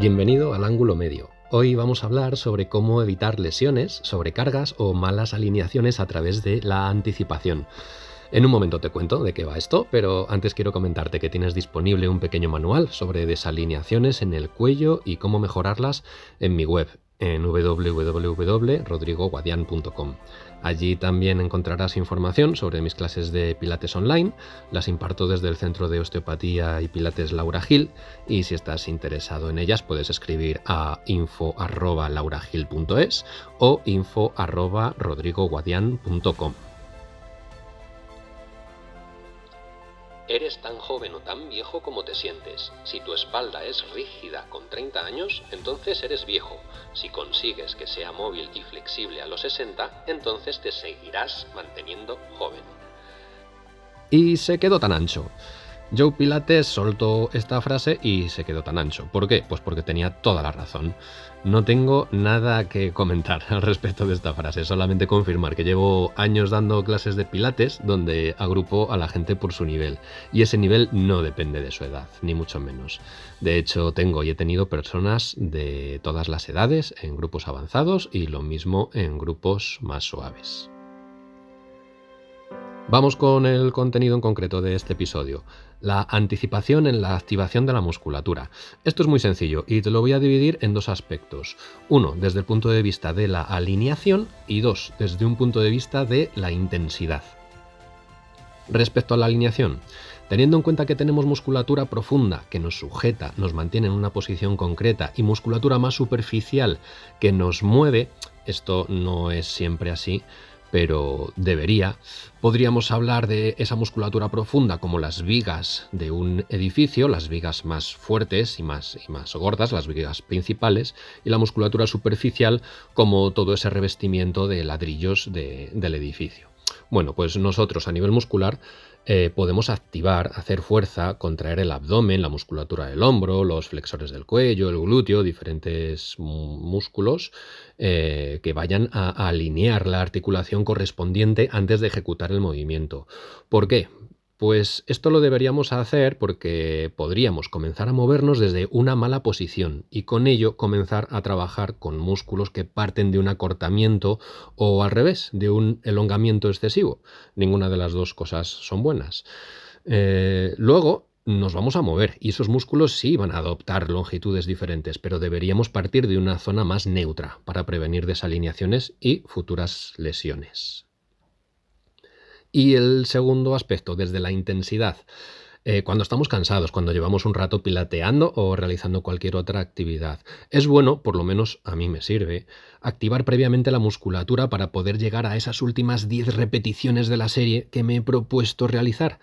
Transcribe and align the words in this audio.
Bienvenido 0.00 0.54
al 0.54 0.64
ángulo 0.64 0.96
medio. 0.96 1.28
Hoy 1.50 1.74
vamos 1.74 2.02
a 2.02 2.06
hablar 2.06 2.38
sobre 2.38 2.70
cómo 2.70 3.02
evitar 3.02 3.38
lesiones, 3.38 4.00
sobrecargas 4.02 4.74
o 4.78 4.94
malas 4.94 5.34
alineaciones 5.34 6.00
a 6.00 6.06
través 6.06 6.42
de 6.42 6.62
la 6.62 6.88
anticipación. 6.88 7.66
En 8.32 8.46
un 8.46 8.50
momento 8.50 8.80
te 8.80 8.88
cuento 8.88 9.22
de 9.22 9.34
qué 9.34 9.44
va 9.44 9.58
esto, 9.58 9.88
pero 9.90 10.24
antes 10.30 10.54
quiero 10.54 10.72
comentarte 10.72 11.20
que 11.20 11.28
tienes 11.28 11.52
disponible 11.52 12.08
un 12.08 12.18
pequeño 12.18 12.48
manual 12.48 12.88
sobre 12.88 13.26
desalineaciones 13.26 14.22
en 14.22 14.32
el 14.32 14.48
cuello 14.48 15.02
y 15.04 15.18
cómo 15.18 15.38
mejorarlas 15.38 16.02
en 16.38 16.56
mi 16.56 16.64
web 16.64 16.88
en 17.20 17.44
www.rodrigoguadian.com. 17.44 20.14
Allí 20.62 20.96
también 20.96 21.40
encontrarás 21.40 21.96
información 21.96 22.54
sobre 22.56 22.82
mis 22.82 22.94
clases 22.94 23.32
de 23.32 23.54
Pilates 23.54 23.96
online, 23.96 24.32
las 24.72 24.88
imparto 24.88 25.26
desde 25.28 25.48
el 25.48 25.56
Centro 25.56 25.88
de 25.88 26.00
Osteopatía 26.00 26.82
y 26.82 26.88
Pilates 26.88 27.32
Laura 27.32 27.60
Gil 27.60 27.90
y 28.26 28.42
si 28.42 28.54
estás 28.54 28.88
interesado 28.88 29.50
en 29.50 29.58
ellas 29.58 29.82
puedes 29.82 30.08
escribir 30.10 30.60
a 30.66 31.00
info@lauragil.es 31.06 33.24
o 33.58 33.80
info@rodrigoguadian.com. 33.84 36.69
Eres 40.30 40.58
tan 40.58 40.78
joven 40.78 41.12
o 41.16 41.18
tan 41.18 41.48
viejo 41.48 41.82
como 41.82 42.04
te 42.04 42.14
sientes. 42.14 42.70
Si 42.84 43.00
tu 43.00 43.12
espalda 43.12 43.64
es 43.64 43.84
rígida 43.90 44.46
con 44.48 44.70
30 44.70 45.04
años, 45.04 45.42
entonces 45.50 46.00
eres 46.04 46.24
viejo. 46.24 46.56
Si 46.92 47.08
consigues 47.08 47.74
que 47.74 47.88
sea 47.88 48.12
móvil 48.12 48.48
y 48.54 48.62
flexible 48.62 49.22
a 49.22 49.26
los 49.26 49.40
60, 49.40 50.04
entonces 50.06 50.60
te 50.60 50.70
seguirás 50.70 51.48
manteniendo 51.52 52.16
joven. 52.38 52.62
Y 54.08 54.36
se 54.36 54.60
quedó 54.60 54.78
tan 54.78 54.92
ancho. 54.92 55.28
Joe 55.96 56.12
Pilates 56.12 56.68
soltó 56.68 57.30
esta 57.32 57.60
frase 57.60 57.98
y 58.00 58.28
se 58.28 58.44
quedó 58.44 58.62
tan 58.62 58.78
ancho. 58.78 59.08
¿Por 59.10 59.26
qué? 59.26 59.44
Pues 59.48 59.60
porque 59.60 59.82
tenía 59.82 60.10
toda 60.22 60.40
la 60.42 60.52
razón. 60.52 60.94
No 61.42 61.64
tengo 61.64 62.06
nada 62.12 62.68
que 62.68 62.92
comentar 62.92 63.42
al 63.48 63.62
respecto 63.62 64.06
de 64.06 64.14
esta 64.14 64.32
frase, 64.34 64.64
solamente 64.64 65.08
confirmar 65.08 65.56
que 65.56 65.64
llevo 65.64 66.12
años 66.14 66.50
dando 66.50 66.84
clases 66.84 67.16
de 67.16 67.24
Pilates 67.24 67.80
donde 67.82 68.36
agrupo 68.38 68.92
a 68.92 68.96
la 68.96 69.08
gente 69.08 69.34
por 69.34 69.52
su 69.52 69.64
nivel. 69.64 69.98
Y 70.32 70.42
ese 70.42 70.58
nivel 70.58 70.88
no 70.92 71.22
depende 71.22 71.60
de 71.60 71.72
su 71.72 71.82
edad, 71.82 72.08
ni 72.22 72.34
mucho 72.34 72.60
menos. 72.60 73.00
De 73.40 73.58
hecho, 73.58 73.92
tengo 73.92 74.22
y 74.22 74.30
he 74.30 74.34
tenido 74.34 74.68
personas 74.68 75.34
de 75.38 75.98
todas 76.02 76.28
las 76.28 76.48
edades 76.48 76.94
en 77.02 77.16
grupos 77.16 77.48
avanzados 77.48 78.10
y 78.12 78.28
lo 78.28 78.42
mismo 78.42 78.90
en 78.92 79.18
grupos 79.18 79.78
más 79.80 80.04
suaves. 80.04 80.70
Vamos 82.90 83.14
con 83.14 83.46
el 83.46 83.70
contenido 83.70 84.16
en 84.16 84.20
concreto 84.20 84.62
de 84.62 84.74
este 84.74 84.94
episodio, 84.94 85.44
la 85.80 86.04
anticipación 86.10 86.88
en 86.88 87.00
la 87.00 87.14
activación 87.14 87.64
de 87.64 87.72
la 87.72 87.80
musculatura. 87.80 88.50
Esto 88.82 89.04
es 89.04 89.08
muy 89.08 89.20
sencillo 89.20 89.62
y 89.68 89.80
te 89.80 89.90
lo 89.90 90.00
voy 90.00 90.12
a 90.12 90.18
dividir 90.18 90.58
en 90.60 90.74
dos 90.74 90.88
aspectos. 90.88 91.56
Uno, 91.88 92.16
desde 92.18 92.40
el 92.40 92.44
punto 92.44 92.68
de 92.68 92.82
vista 92.82 93.12
de 93.12 93.28
la 93.28 93.42
alineación 93.42 94.26
y 94.48 94.60
dos, 94.60 94.92
desde 94.98 95.24
un 95.24 95.36
punto 95.36 95.60
de 95.60 95.70
vista 95.70 96.04
de 96.04 96.32
la 96.34 96.50
intensidad. 96.50 97.22
Respecto 98.68 99.14
a 99.14 99.16
la 99.16 99.26
alineación, 99.26 99.78
teniendo 100.28 100.56
en 100.56 100.64
cuenta 100.64 100.84
que 100.84 100.96
tenemos 100.96 101.26
musculatura 101.26 101.84
profunda 101.84 102.42
que 102.50 102.58
nos 102.58 102.76
sujeta, 102.76 103.34
nos 103.36 103.54
mantiene 103.54 103.86
en 103.86 103.92
una 103.92 104.10
posición 104.10 104.56
concreta 104.56 105.12
y 105.14 105.22
musculatura 105.22 105.78
más 105.78 105.94
superficial 105.94 106.80
que 107.20 107.30
nos 107.30 107.62
mueve, 107.62 108.08
esto 108.46 108.86
no 108.88 109.30
es 109.30 109.46
siempre 109.46 109.92
así, 109.92 110.24
pero 110.70 111.32
debería. 111.36 111.96
Podríamos 112.40 112.90
hablar 112.90 113.26
de 113.26 113.54
esa 113.58 113.76
musculatura 113.76 114.28
profunda 114.28 114.78
como 114.78 114.98
las 114.98 115.22
vigas 115.22 115.88
de 115.92 116.10
un 116.10 116.44
edificio, 116.48 117.08
las 117.08 117.28
vigas 117.28 117.64
más 117.64 117.94
fuertes 117.94 118.58
y 118.58 118.62
más, 118.62 118.98
y 119.06 119.12
más 119.12 119.34
gordas, 119.34 119.72
las 119.72 119.86
vigas 119.86 120.22
principales, 120.22 120.94
y 121.24 121.30
la 121.30 121.38
musculatura 121.38 121.86
superficial 121.86 122.62
como 122.94 123.30
todo 123.32 123.54
ese 123.54 123.70
revestimiento 123.70 124.48
de 124.48 124.64
ladrillos 124.64 125.30
del 125.32 125.94
edificio. 125.94 126.48
Bueno, 126.88 127.14
pues 127.14 127.36
nosotros 127.36 127.88
a 127.88 127.92
nivel 127.92 128.10
muscular 128.10 128.58
eh, 129.06 129.30
podemos 129.34 129.70
activar, 129.70 130.30
hacer 130.34 130.60
fuerza, 130.60 131.14
contraer 131.14 131.58
el 131.58 131.72
abdomen, 131.72 132.22
la 132.22 132.28
musculatura 132.28 132.86
del 132.86 133.02
hombro, 133.02 133.44
los 133.44 133.68
flexores 133.68 134.10
del 134.10 134.26
cuello, 134.26 134.68
el 134.68 134.78
glúteo, 134.78 135.22
diferentes 135.22 136.16
músculos 136.18 137.32
eh, 137.78 138.40
que 138.42 138.52
vayan 138.52 138.90
a 138.92 139.28
alinear 139.28 139.86
la 139.86 140.00
articulación 140.02 140.64
correspondiente 140.64 141.48
antes 141.50 141.80
de 141.80 141.86
ejecutar 141.86 142.30
el 142.30 142.40
movimiento. 142.40 143.06
¿Por 143.48 143.68
qué? 143.68 143.88
Pues 144.40 144.84
esto 144.86 145.10
lo 145.10 145.20
deberíamos 145.20 145.70
hacer 145.70 146.16
porque 146.16 146.90
podríamos 146.96 147.50
comenzar 147.50 147.90
a 147.90 147.92
movernos 147.92 148.38
desde 148.38 148.68
una 148.70 148.96
mala 148.96 149.22
posición 149.22 149.84
y 149.90 150.04
con 150.04 150.26
ello 150.26 150.56
comenzar 150.56 151.08
a 151.10 151.20
trabajar 151.20 151.78
con 151.78 151.98
músculos 151.98 152.48
que 152.48 152.64
parten 152.64 153.10
de 153.10 153.18
un 153.18 153.28
acortamiento 153.28 154.18
o 154.56 154.82
al 154.82 154.92
revés, 154.92 155.28
de 155.34 155.50
un 155.50 155.82
elongamiento 155.84 156.48
excesivo. 156.48 157.02
Ninguna 157.34 157.68
de 157.68 157.76
las 157.76 157.92
dos 157.92 158.14
cosas 158.14 158.48
son 158.48 158.82
buenas. 158.82 159.24
Eh, 159.84 160.54
luego 160.56 161.10
nos 161.26 161.52
vamos 161.52 161.76
a 161.76 161.82
mover 161.82 162.16
y 162.18 162.30
esos 162.30 162.48
músculos 162.48 162.96
sí 162.96 163.18
van 163.18 163.32
a 163.32 163.38
adoptar 163.40 163.90
longitudes 163.90 164.46
diferentes, 164.46 164.98
pero 164.98 165.18
deberíamos 165.18 165.68
partir 165.68 166.08
de 166.08 166.16
una 166.16 166.38
zona 166.38 166.64
más 166.64 166.86
neutra 166.86 167.40
para 167.44 167.66
prevenir 167.66 168.06
desalineaciones 168.06 168.94
y 169.00 169.22
futuras 169.26 169.92
lesiones. 169.98 170.89
Y 172.52 172.74
el 172.74 173.06
segundo 173.06 173.54
aspecto, 173.54 173.96
desde 173.96 174.20
la 174.20 174.32
intensidad. 174.32 174.96
Eh, 175.64 175.82
cuando 175.84 176.02
estamos 176.02 176.28
cansados, 176.28 176.72
cuando 176.72 176.92
llevamos 176.92 177.26
un 177.26 177.34
rato 177.34 177.62
pilateando 177.62 178.32
o 178.34 178.56
realizando 178.56 179.02
cualquier 179.02 179.36
otra 179.36 179.60
actividad. 179.60 180.20
Es 180.48 180.66
bueno, 180.66 181.02
por 181.02 181.16
lo 181.16 181.22
menos 181.22 181.60
a 181.64 181.76
mí 181.76 181.88
me 181.88 182.00
sirve, 182.00 182.46
activar 182.80 183.26
previamente 183.26 183.70
la 183.70 183.78
musculatura 183.78 184.48
para 184.48 184.72
poder 184.72 184.96
llegar 184.96 185.26
a 185.26 185.36
esas 185.36 185.60
últimas 185.60 186.08
10 186.08 186.34
repeticiones 186.34 187.08
de 187.08 187.18
la 187.18 187.28
serie 187.28 187.68
que 187.70 187.82
me 187.82 187.96
he 187.96 188.02
propuesto 188.02 188.68
realizar. 188.68 189.20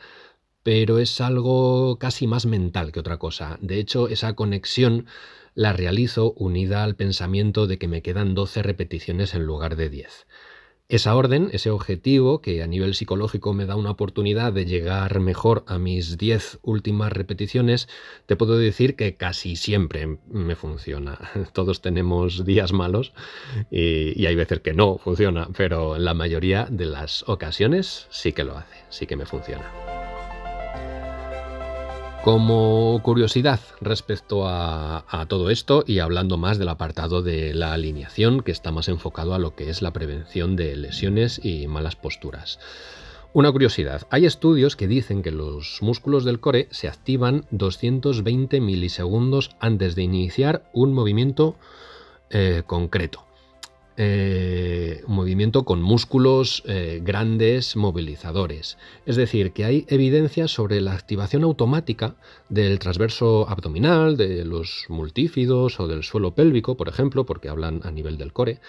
Pero 0.61 0.99
es 0.99 1.21
algo 1.21 1.97
casi 1.97 2.27
más 2.27 2.45
mental 2.45 2.91
que 2.91 2.99
otra 2.99 3.17
cosa. 3.17 3.57
De 3.61 3.79
hecho, 3.79 4.07
esa 4.07 4.35
conexión 4.35 5.07
la 5.55 5.73
realizo 5.73 6.33
unida 6.33 6.83
al 6.83 6.95
pensamiento 6.95 7.65
de 7.65 7.79
que 7.79 7.87
me 7.87 8.03
quedan 8.03 8.35
12 8.35 8.61
repeticiones 8.61 9.33
en 9.33 9.43
lugar 9.43 9.75
de 9.75 9.89
10. 9.89 10.27
Esa 10.89 11.17
orden, 11.17 11.49
ese 11.51 11.69
objetivo 11.69 12.41
que 12.41 12.63
a 12.63 12.67
nivel 12.67 12.95
psicológico 12.95 13.53
me 13.53 13.65
da 13.65 13.75
una 13.75 13.91
oportunidad 13.91 14.53
de 14.53 14.65
llegar 14.65 15.19
mejor 15.19 15.65
a 15.67 15.79
mis 15.79 16.17
10 16.17 16.59
últimas 16.61 17.11
repeticiones, 17.11 17.89
te 18.25 18.37
puedo 18.37 18.57
decir 18.57 18.95
que 18.95 19.17
casi 19.17 19.57
siempre 19.57 20.17
me 20.29 20.55
funciona. 20.55 21.19
Todos 21.51 21.81
tenemos 21.81 22.45
días 22.45 22.71
malos 22.71 23.11
y, 23.69 24.25
hay 24.27 24.35
veces 24.35 24.61
que 24.61 24.73
no 24.73 24.97
funciona, 24.97 25.49
pero 25.57 25.97
en 25.97 26.05
la 26.05 26.13
mayoría 26.13 26.67
de 26.71 26.85
las 26.85 27.27
ocasiones 27.27 28.07
sí 28.09 28.31
que 28.31 28.45
lo 28.45 28.57
hace, 28.57 28.77
sí 28.89 29.07
que 29.07 29.17
me 29.17 29.25
funciona. 29.25 29.86
Como 32.27 32.99
curiosidad 33.03 33.61
respecto 33.79 34.49
a, 34.49 35.25
todo 35.29 35.49
esto 35.49 35.85
y 35.87 35.99
hablando 35.99 36.35
más 36.35 36.57
del 36.57 36.67
apartado 36.67 37.21
de 37.21 37.53
la 37.53 37.71
alineación 37.71 38.41
que 38.41 38.51
está 38.51 38.73
más 38.73 38.89
enfocado 38.89 39.33
a 39.33 39.39
lo 39.39 39.55
que 39.55 39.69
es 39.69 39.81
la 39.81 39.93
prevención 39.93 40.57
de 40.57 40.75
lesiones 40.75 41.39
y 41.41 41.67
malas 41.67 41.95
posturas. 41.95 42.59
Una 43.31 43.49
curiosidad, 43.49 44.05
hay 44.09 44.25
estudios 44.25 44.75
que 44.75 44.89
dicen 44.89 45.21
que 45.21 45.31
los 45.31 45.77
músculos 45.81 46.25
del 46.25 46.41
core 46.41 46.67
se 46.69 46.89
activan 46.89 47.45
220 47.51 48.59
milisegundos 48.59 49.51
antes 49.61 49.95
de 49.95 50.03
iniciar 50.03 50.69
un 50.73 50.91
movimiento 50.91 51.55
eh, 52.29 52.63
concreto. 52.65 53.26
Eh, 53.99 55.01
un 55.07 55.15
movimiento 55.15 55.65
con 55.65 55.81
músculos 55.81 56.61
eh, 56.67 57.01
grandes 57.03 57.75
movilizadores. 57.75 58.77
Es 59.07 59.15
decir, 59.15 59.53
que 59.53 59.65
hay 59.65 59.85
evidencia 59.89 60.47
sobre 60.47 60.81
la 60.81 60.93
activación 60.93 61.43
automática 61.43 62.15
del 62.47 62.77
transverso 62.77 63.49
abdominal, 63.49 64.15
de 64.15 64.45
los 64.45 64.85
multífidos 64.89 65.79
o 65.79 65.87
del 65.87 66.03
suelo 66.03 66.35
pélvico, 66.35 66.77
por 66.77 66.89
ejemplo, 66.89 67.25
porque 67.25 67.49
hablan 67.49 67.81
a 67.85 67.89
nivel 67.89 68.19
del 68.19 68.33
core. 68.33 68.59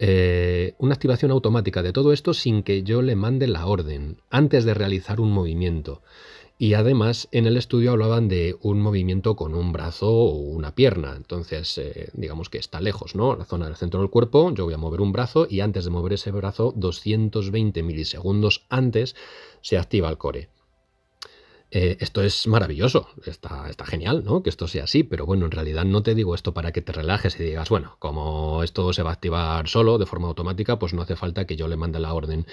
Eh, 0.00 0.74
una 0.78 0.94
activación 0.94 1.30
automática 1.30 1.80
de 1.84 1.92
todo 1.92 2.12
esto 2.12 2.34
sin 2.34 2.64
que 2.64 2.82
yo 2.82 3.02
le 3.02 3.14
mande 3.14 3.46
la 3.46 3.66
orden 3.66 4.16
antes 4.30 4.64
de 4.64 4.74
realizar 4.74 5.20
un 5.20 5.30
movimiento. 5.30 6.02
Y 6.58 6.74
además 6.74 7.28
en 7.32 7.46
el 7.46 7.56
estudio 7.56 7.92
hablaban 7.92 8.28
de 8.28 8.56
un 8.60 8.80
movimiento 8.80 9.34
con 9.34 9.54
un 9.54 9.72
brazo 9.72 10.08
o 10.08 10.36
una 10.36 10.74
pierna. 10.74 11.14
Entonces, 11.16 11.76
eh, 11.78 12.10
digamos 12.12 12.50
que 12.50 12.58
está 12.58 12.80
lejos, 12.80 13.16
¿no? 13.16 13.34
La 13.34 13.44
zona 13.44 13.66
del 13.66 13.76
centro 13.76 14.00
del 14.00 14.10
cuerpo, 14.10 14.52
yo 14.54 14.64
voy 14.64 14.74
a 14.74 14.78
mover 14.78 15.00
un 15.00 15.12
brazo 15.12 15.46
y 15.50 15.60
antes 15.60 15.84
de 15.84 15.90
mover 15.90 16.12
ese 16.12 16.30
brazo, 16.30 16.72
220 16.76 17.82
milisegundos 17.82 18.64
antes, 18.68 19.16
se 19.60 19.78
activa 19.78 20.08
el 20.08 20.18
core. 20.18 20.50
Eh, 21.74 21.96
esto 22.00 22.22
es 22.22 22.46
maravilloso, 22.46 23.08
está, 23.24 23.70
está, 23.70 23.86
genial, 23.86 24.24
¿no? 24.24 24.42
Que 24.42 24.50
esto 24.50 24.68
sea 24.68 24.84
así, 24.84 25.04
pero 25.04 25.24
bueno, 25.24 25.46
en 25.46 25.52
realidad 25.52 25.86
no 25.86 26.02
te 26.02 26.14
digo 26.14 26.34
esto 26.34 26.52
para 26.52 26.70
que 26.70 26.82
te 26.82 26.92
relajes 26.92 27.40
y 27.40 27.44
digas, 27.44 27.70
bueno, 27.70 27.96
como 27.98 28.62
esto 28.62 28.92
se 28.92 29.02
va 29.02 29.08
a 29.08 29.14
activar 29.14 29.66
solo 29.68 29.96
de 29.96 30.04
forma 30.04 30.28
automática, 30.28 30.78
pues 30.78 30.92
no 30.92 31.00
hace 31.00 31.16
falta 31.16 31.46
que 31.46 31.56
yo 31.56 31.68
le 31.68 31.78
mande 31.78 31.98
la 31.98 32.12
orden. 32.12 32.46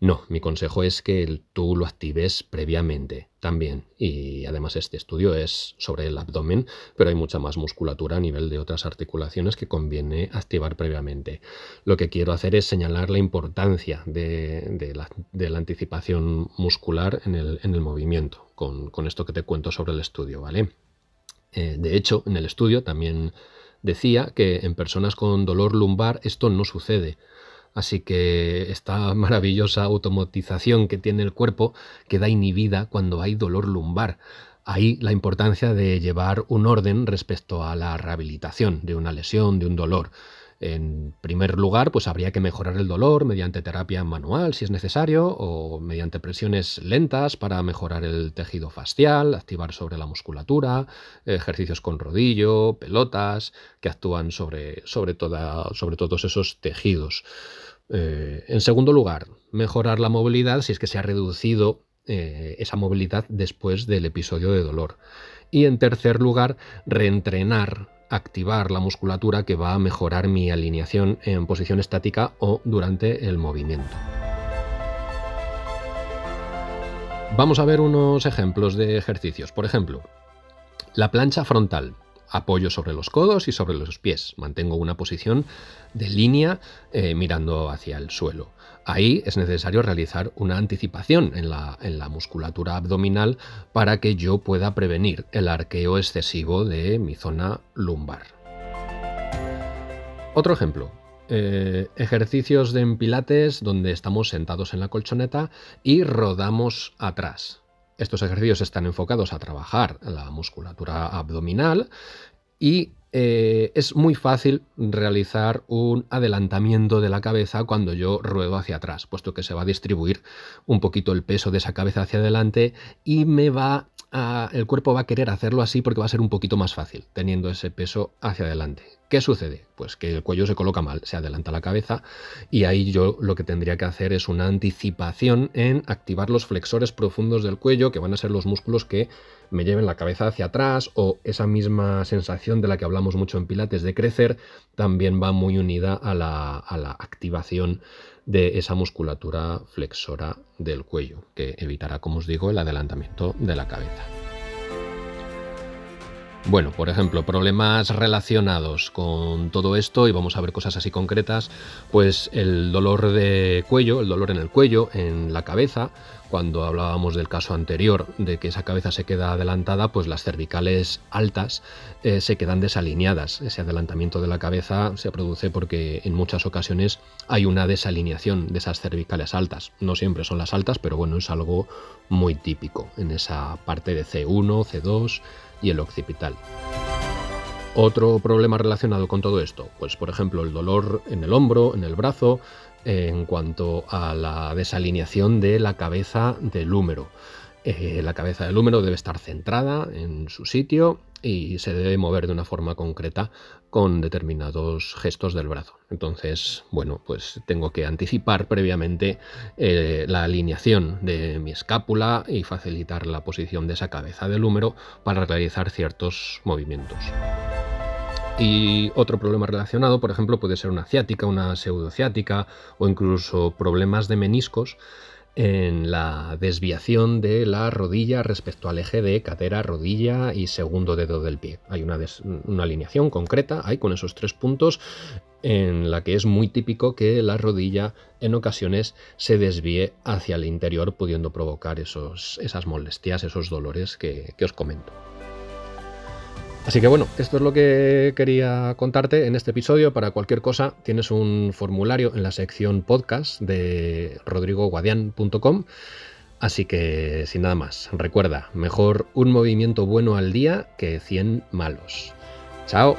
No, 0.00 0.22
mi 0.28 0.38
consejo 0.38 0.84
es 0.84 1.02
que 1.02 1.42
tú 1.52 1.74
lo 1.74 1.84
actives 1.84 2.44
previamente 2.44 3.30
también. 3.40 3.84
Y 3.98 4.46
además 4.46 4.76
este 4.76 4.96
estudio 4.96 5.34
es 5.34 5.74
sobre 5.78 6.06
el 6.06 6.16
abdomen, 6.16 6.66
pero 6.96 7.10
hay 7.10 7.16
mucha 7.16 7.40
más 7.40 7.56
musculatura 7.56 8.16
a 8.16 8.20
nivel 8.20 8.48
de 8.48 8.60
otras 8.60 8.86
articulaciones 8.86 9.56
que 9.56 9.66
conviene 9.66 10.30
activar 10.32 10.76
previamente. 10.76 11.40
Lo 11.84 11.96
que 11.96 12.10
quiero 12.10 12.32
hacer 12.32 12.54
es 12.54 12.64
señalar 12.64 13.10
la 13.10 13.18
importancia 13.18 14.04
de, 14.06 14.94
la, 14.94 15.56
anticipación 15.56 16.48
muscular 16.58 17.20
en 17.24 17.34
el, 17.34 17.80
movimiento, 17.80 18.46
con, 18.54 19.06
esto 19.06 19.24
que 19.24 19.32
te 19.32 19.42
cuento 19.42 19.72
sobre 19.72 19.92
el 19.92 20.00
estudio, 20.00 20.40
¿vale? 20.40 20.70
Eh, 21.50 21.76
de 21.76 21.96
hecho, 21.96 22.22
en 22.26 22.36
el 22.36 22.44
estudio 22.44 22.84
también 22.84 23.32
decía 23.82 24.32
que 24.32 24.60
en 24.62 24.76
personas 24.76 25.16
con 25.16 25.44
dolor 25.44 25.74
lumbar 25.74 26.20
esto 26.22 26.50
no 26.50 26.64
sucede 26.64 27.18
Así 27.78 28.00
que 28.00 28.72
esta 28.72 29.14
maravillosa 29.14 29.84
automatización 29.84 30.88
que 30.88 30.98
tiene 30.98 31.22
el 31.22 31.32
cuerpo 31.32 31.74
queda 32.08 32.28
inhibida 32.28 32.86
cuando 32.86 33.22
hay 33.22 33.36
dolor 33.36 33.68
lumbar. 33.68 34.18
Ahí 34.64 34.98
la 35.00 35.12
importancia 35.12 35.74
de 35.74 36.00
llevar 36.00 36.44
un 36.48 36.66
orden 36.66 37.06
respecto 37.06 37.62
a 37.62 37.76
la 37.76 37.96
rehabilitación 37.96 38.80
de 38.82 38.96
una 38.96 39.12
lesión, 39.12 39.60
de 39.60 39.66
un 39.66 39.76
dolor. 39.76 40.10
En 40.60 41.14
primer 41.20 41.56
lugar, 41.56 41.92
pues 41.92 42.08
habría 42.08 42.32
que 42.32 42.40
mejorar 42.40 42.76
el 42.76 42.88
dolor 42.88 43.24
mediante 43.24 43.62
terapia 43.62 44.02
manual 44.02 44.54
si 44.54 44.64
es 44.64 44.72
necesario 44.72 45.28
o 45.28 45.78
mediante 45.78 46.18
presiones 46.18 46.78
lentas 46.78 47.36
para 47.36 47.62
mejorar 47.62 48.04
el 48.04 48.32
tejido 48.32 48.68
facial, 48.68 49.34
activar 49.34 49.72
sobre 49.72 49.98
la 49.98 50.06
musculatura, 50.06 50.88
ejercicios 51.26 51.80
con 51.80 52.00
rodillo, 52.00 52.78
pelotas 52.80 53.52
que 53.80 53.88
actúan 53.88 54.32
sobre, 54.32 54.82
sobre, 54.84 55.14
toda, 55.14 55.72
sobre 55.74 55.96
todos 55.96 56.24
esos 56.24 56.60
tejidos. 56.60 57.24
Eh, 57.88 58.44
en 58.48 58.60
segundo 58.60 58.92
lugar, 58.92 59.28
mejorar 59.52 60.00
la 60.00 60.08
movilidad 60.08 60.62
si 60.62 60.72
es 60.72 60.80
que 60.80 60.88
se 60.88 60.98
ha 60.98 61.02
reducido 61.02 61.84
eh, 62.06 62.56
esa 62.58 62.76
movilidad 62.76 63.26
después 63.28 63.86
del 63.86 64.06
episodio 64.06 64.50
de 64.50 64.62
dolor. 64.62 64.98
Y 65.50 65.66
en 65.66 65.78
tercer 65.78 66.20
lugar, 66.20 66.56
reentrenar, 66.84 67.97
activar 68.08 68.70
la 68.70 68.80
musculatura 68.80 69.42
que 69.42 69.56
va 69.56 69.74
a 69.74 69.78
mejorar 69.78 70.28
mi 70.28 70.50
alineación 70.50 71.18
en 71.22 71.46
posición 71.46 71.80
estática 71.80 72.32
o 72.38 72.60
durante 72.64 73.28
el 73.28 73.38
movimiento. 73.38 73.96
Vamos 77.36 77.58
a 77.58 77.64
ver 77.64 77.80
unos 77.80 78.26
ejemplos 78.26 78.74
de 78.74 78.96
ejercicios. 78.96 79.52
Por 79.52 79.64
ejemplo, 79.64 80.02
la 80.94 81.10
plancha 81.10 81.44
frontal 81.44 81.94
apoyo 82.30 82.70
sobre 82.70 82.92
los 82.92 83.10
codos 83.10 83.48
y 83.48 83.52
sobre 83.52 83.74
los 83.76 83.98
pies. 83.98 84.34
Mantengo 84.36 84.76
una 84.76 84.96
posición 84.96 85.44
de 85.94 86.08
línea 86.08 86.60
eh, 86.92 87.14
mirando 87.14 87.70
hacia 87.70 87.98
el 87.98 88.10
suelo. 88.10 88.50
Ahí 88.84 89.22
es 89.26 89.36
necesario 89.36 89.82
realizar 89.82 90.32
una 90.34 90.56
anticipación 90.56 91.32
en 91.34 91.50
la, 91.50 92.08
musculatura 92.08 92.76
abdominal 92.76 93.36
para 93.72 94.00
que 94.00 94.16
yo 94.16 94.38
pueda 94.38 94.74
prevenir 94.74 95.26
el 95.32 95.48
arqueo 95.48 95.98
excesivo 95.98 96.64
de 96.64 96.98
mi 96.98 97.14
zona 97.14 97.60
lumbar. 97.74 98.22
Otro 100.34 100.54
ejemplo. 100.54 100.90
Eh, 101.28 101.88
ejercicios 101.96 102.72
de 102.72 102.86
pilates 102.96 103.62
donde 103.62 103.90
estamos 103.90 104.30
sentados 104.30 104.72
en 104.72 104.80
la 104.80 104.88
colchoneta 104.88 105.50
y 105.82 106.02
rodamos 106.02 106.94
atrás. 106.96 107.60
Estos 107.98 108.22
ejercicios 108.22 108.60
están 108.60 108.86
enfocados 108.86 109.32
a 109.32 109.38
trabajar 109.38 109.98
la 110.02 110.30
musculatura 110.30 111.08
abdominal 111.08 111.90
y 112.58 112.92
eh, 113.10 113.72
es 113.74 113.96
muy 113.96 114.14
fácil 114.14 114.62
realizar 114.76 115.64
un 115.66 116.06
adelantamiento 116.08 117.00
de 117.00 117.08
la 117.08 117.20
cabeza 117.20 117.64
cuando 117.64 117.94
yo 117.94 118.20
ruedo 118.22 118.56
hacia 118.56 118.76
atrás, 118.76 119.06
puesto 119.06 119.34
que 119.34 119.42
se 119.42 119.54
va 119.54 119.62
a 119.62 119.66
distribuir 119.66 120.22
un 120.66 120.78
poquito 120.80 121.12
el 121.12 121.24
peso 121.24 121.50
de 121.50 121.58
esa 121.58 121.72
cabeza 121.72 122.02
hacia 122.02 122.20
adelante 122.20 122.72
y 123.04 123.24
me 123.24 123.50
va 123.50 123.88
el 124.52 124.66
cuerpo 124.66 124.94
va 124.94 125.00
a 125.00 125.06
querer 125.06 125.28
hacerlo 125.28 125.60
así 125.60 125.82
porque 125.82 126.00
va 126.00 126.06
a 126.06 126.08
ser 126.08 126.22
un 126.22 126.30
poquito 126.30 126.56
más 126.56 126.74
fácil, 126.74 127.04
teniendo 127.12 127.50
ese 127.50 127.70
peso 127.70 128.14
hacia 128.22 128.46
adelante. 128.46 128.97
¿Qué 129.08 129.22
sucede? 129.22 129.64
Pues 129.74 129.96
que 129.96 130.14
el 130.14 130.22
cuello 130.22 130.46
se 130.46 130.54
coloca 130.54 130.82
mal, 130.82 131.00
se 131.02 131.16
adelanta 131.16 131.50
la 131.50 131.62
cabeza 131.62 132.02
y 132.50 132.64
ahí 132.64 132.92
yo 132.92 133.16
lo 133.20 133.34
que 133.34 133.42
tendría 133.42 133.78
que 133.78 133.86
hacer 133.86 134.12
es 134.12 134.28
una 134.28 134.46
anticipación 134.46 135.50
en 135.54 135.82
activar 135.86 136.28
los 136.28 136.44
flexores 136.44 136.92
profundos 136.92 137.42
del 137.42 137.56
cuello, 137.56 137.90
que 137.90 138.00
van 138.00 138.12
a 138.12 138.18
ser 138.18 138.30
los 138.30 138.44
músculos 138.44 138.84
que 138.84 139.08
me 139.50 139.64
lleven 139.64 139.86
la 139.86 139.96
cabeza 139.96 140.26
hacia 140.26 140.46
atrás 140.46 140.90
o 140.92 141.18
esa 141.24 141.46
misma 141.46 142.04
sensación 142.04 142.60
de 142.60 142.68
la 142.68 142.76
que 142.76 142.84
hablamos 142.84 143.16
mucho 143.16 143.38
en 143.38 143.46
Pilates 143.46 143.80
de 143.80 143.94
crecer, 143.94 144.36
también 144.74 145.22
va 145.22 145.32
muy 145.32 145.56
unida 145.56 145.94
a 145.94 146.14
la, 146.14 146.58
a 146.58 146.76
la 146.76 146.90
activación 146.90 147.80
de 148.26 148.58
esa 148.58 148.74
musculatura 148.74 149.62
flexora 149.68 150.36
del 150.58 150.84
cuello, 150.84 151.24
que 151.34 151.54
evitará, 151.56 151.98
como 152.00 152.18
os 152.18 152.26
digo, 152.26 152.50
el 152.50 152.58
adelantamiento 152.58 153.34
de 153.38 153.56
la 153.56 153.66
cabeza. 153.68 154.27
Bueno, 156.50 156.70
por 156.70 156.88
ejemplo, 156.88 157.26
problemas 157.26 157.90
relacionados 157.90 158.90
con 158.90 159.50
todo 159.50 159.76
esto, 159.76 160.08
y 160.08 160.12
vamos 160.12 160.34
a 160.34 160.40
ver 160.40 160.52
cosas 160.52 160.78
así 160.78 160.90
concretas, 160.90 161.50
pues 161.90 162.30
el 162.32 162.72
dolor 162.72 163.12
de 163.12 163.66
cuello, 163.68 164.00
el 164.00 164.08
dolor 164.08 164.30
en 164.30 164.38
el 164.38 164.48
cuello, 164.48 164.88
en 164.94 165.34
la 165.34 165.42
cabeza, 165.42 165.90
cuando 166.30 166.64
hablábamos 166.64 167.14
del 167.14 167.28
caso 167.28 167.52
anterior 167.52 168.06
de 168.16 168.38
que 168.38 168.48
esa 168.48 168.62
cabeza 168.62 168.92
se 168.92 169.04
queda 169.04 169.32
adelantada, 169.32 169.92
pues 169.92 170.06
las 170.06 170.22
cervicales 170.22 171.00
altas 171.10 171.62
eh, 172.02 172.22
se 172.22 172.36
quedan 172.36 172.60
desalineadas. 172.60 173.42
Ese 173.42 173.60
adelantamiento 173.60 174.20
de 174.20 174.28
la 174.28 174.38
cabeza 174.38 174.92
se 174.96 175.10
produce 175.10 175.50
porque 175.50 176.00
en 176.04 176.14
muchas 176.14 176.46
ocasiones 176.46 176.98
hay 177.28 177.44
una 177.44 177.66
desalineación 177.66 178.48
de 178.48 178.58
esas 178.58 178.80
cervicales 178.80 179.34
altas. 179.34 179.72
No 179.80 179.96
siempre 179.96 180.24
son 180.24 180.38
las 180.38 180.54
altas, 180.54 180.78
pero 180.78 180.96
bueno, 180.96 181.18
es 181.18 181.28
algo 181.30 181.66
muy 182.08 182.34
típico 182.34 182.88
en 182.96 183.10
esa 183.10 183.56
parte 183.64 183.94
de 183.94 184.04
C1, 184.04 184.64
C2 184.64 185.20
y 185.62 185.70
el 185.70 185.80
occipital. 185.80 186.34
Otro 187.74 188.18
problema 188.18 188.58
relacionado 188.58 189.06
con 189.06 189.20
todo 189.20 189.40
esto, 189.40 189.68
pues 189.78 189.96
por 189.96 190.10
ejemplo 190.10 190.42
el 190.42 190.52
dolor 190.52 191.02
en 191.08 191.22
el 191.22 191.32
hombro, 191.32 191.74
en 191.74 191.84
el 191.84 191.94
brazo, 191.94 192.40
en 192.84 193.24
cuanto 193.26 193.84
a 193.88 194.14
la 194.14 194.54
desalineación 194.54 195.40
de 195.40 195.60
la 195.60 195.74
cabeza 195.74 196.36
del 196.40 196.72
húmero. 196.72 197.08
Eh, 197.64 198.00
la 198.02 198.14
cabeza 198.14 198.46
del 198.46 198.56
húmero 198.56 198.82
debe 198.82 198.94
estar 198.94 199.18
centrada 199.18 199.88
en 199.92 200.28
su 200.28 200.46
sitio 200.46 201.00
y 201.22 201.58
se 201.58 201.72
debe 201.72 201.96
mover 201.98 202.26
de 202.26 202.32
una 202.32 202.44
forma 202.44 202.74
concreta 202.74 203.30
con 203.70 204.00
determinados 204.00 204.94
gestos 204.94 205.34
del 205.34 205.48
brazo. 205.48 205.74
Entonces, 205.90 206.64
bueno, 206.70 207.00
pues 207.06 207.40
tengo 207.46 207.70
que 207.70 207.86
anticipar 207.86 208.48
previamente 208.48 209.18
eh, 209.56 210.06
la 210.08 210.24
alineación 210.24 210.98
de 211.02 211.38
mi 211.38 211.50
escápula 211.50 212.24
y 212.26 212.44
facilitar 212.44 213.06
la 213.06 213.24
posición 213.24 213.66
de 213.66 213.74
esa 213.74 213.88
cabeza 213.88 214.28
del 214.28 214.44
húmero 214.44 214.74
para 215.04 215.24
realizar 215.24 215.70
ciertos 215.70 216.40
movimientos. 216.44 216.98
Y 218.38 218.92
otro 218.94 219.18
problema 219.18 219.46
relacionado, 219.46 219.98
por 219.98 220.12
ejemplo, 220.12 220.38
puede 220.38 220.56
ser 220.56 220.70
una 220.70 220.84
ciática, 220.84 221.26
una 221.26 221.56
pseudociática 221.56 222.46
o 222.78 222.88
incluso 222.88 223.50
problemas 223.58 224.06
de 224.06 224.14
meniscos 224.14 224.78
en 225.38 225.92
la 225.92 226.36
desviación 226.40 227.20
de 227.20 227.46
la 227.46 227.70
rodilla 227.70 228.24
respecto 228.24 228.68
al 228.68 228.80
eje 228.80 229.02
de 229.02 229.22
cadera, 229.22 229.62
rodilla 229.62 230.34
y 230.34 230.48
segundo 230.48 230.96
dedo 230.96 231.22
del 231.22 231.38
pie. 231.38 231.60
Hay 231.68 231.84
una, 231.84 231.96
alineación 232.60 233.08
concreta, 233.08 233.62
hay 233.64 233.78
con 233.78 233.92
esos 233.92 234.16
tres 234.16 234.34
puntos 234.34 234.80
en 235.44 235.92
la 235.92 236.02
que 236.02 236.14
es 236.14 236.26
muy 236.26 236.48
típico 236.48 236.96
que 236.96 237.22
la 237.22 237.36
rodilla 237.36 237.94
en 238.20 238.34
ocasiones 238.34 238.96
se 239.16 239.38
desvíe 239.38 239.92
hacia 240.02 240.34
el 240.34 240.44
interior 240.44 240.94
pudiendo 240.94 241.32
provocar 241.32 241.78
esos, 241.78 242.40
esas 242.42 242.66
molestias, 242.66 243.22
esos 243.22 243.48
dolores 243.48 243.96
que 243.96 244.34
os 244.42 244.52
comento. 244.52 244.92
Así 246.68 246.82
que 246.82 246.86
bueno, 246.86 247.08
esto 247.16 247.38
es 247.38 247.42
lo 247.42 247.54
que 247.54 248.12
quería 248.14 248.74
contarte 248.76 249.26
en 249.26 249.34
este 249.34 249.52
episodio. 249.52 249.94
Para 249.94 250.10
cualquier 250.10 250.42
cosa 250.42 250.74
tienes 250.82 251.10
un 251.10 251.52
formulario 251.54 252.12
en 252.14 252.22
la 252.22 252.30
sección 252.30 252.82
podcast 252.82 253.40
de 253.40 254.20
rodrigoguadian.com. 254.26 255.64
Así 256.40 256.66
que 256.66 257.24
sin 257.26 257.40
nada 257.40 257.54
más, 257.54 257.88
recuerda, 257.92 258.50
mejor 258.52 259.06
un 259.14 259.32
movimiento 259.32 259.86
bueno 259.86 260.16
al 260.16 260.30
día 260.30 260.68
que 260.76 261.00
100 261.00 261.44
malos. 261.52 262.12
Chao. 262.66 262.98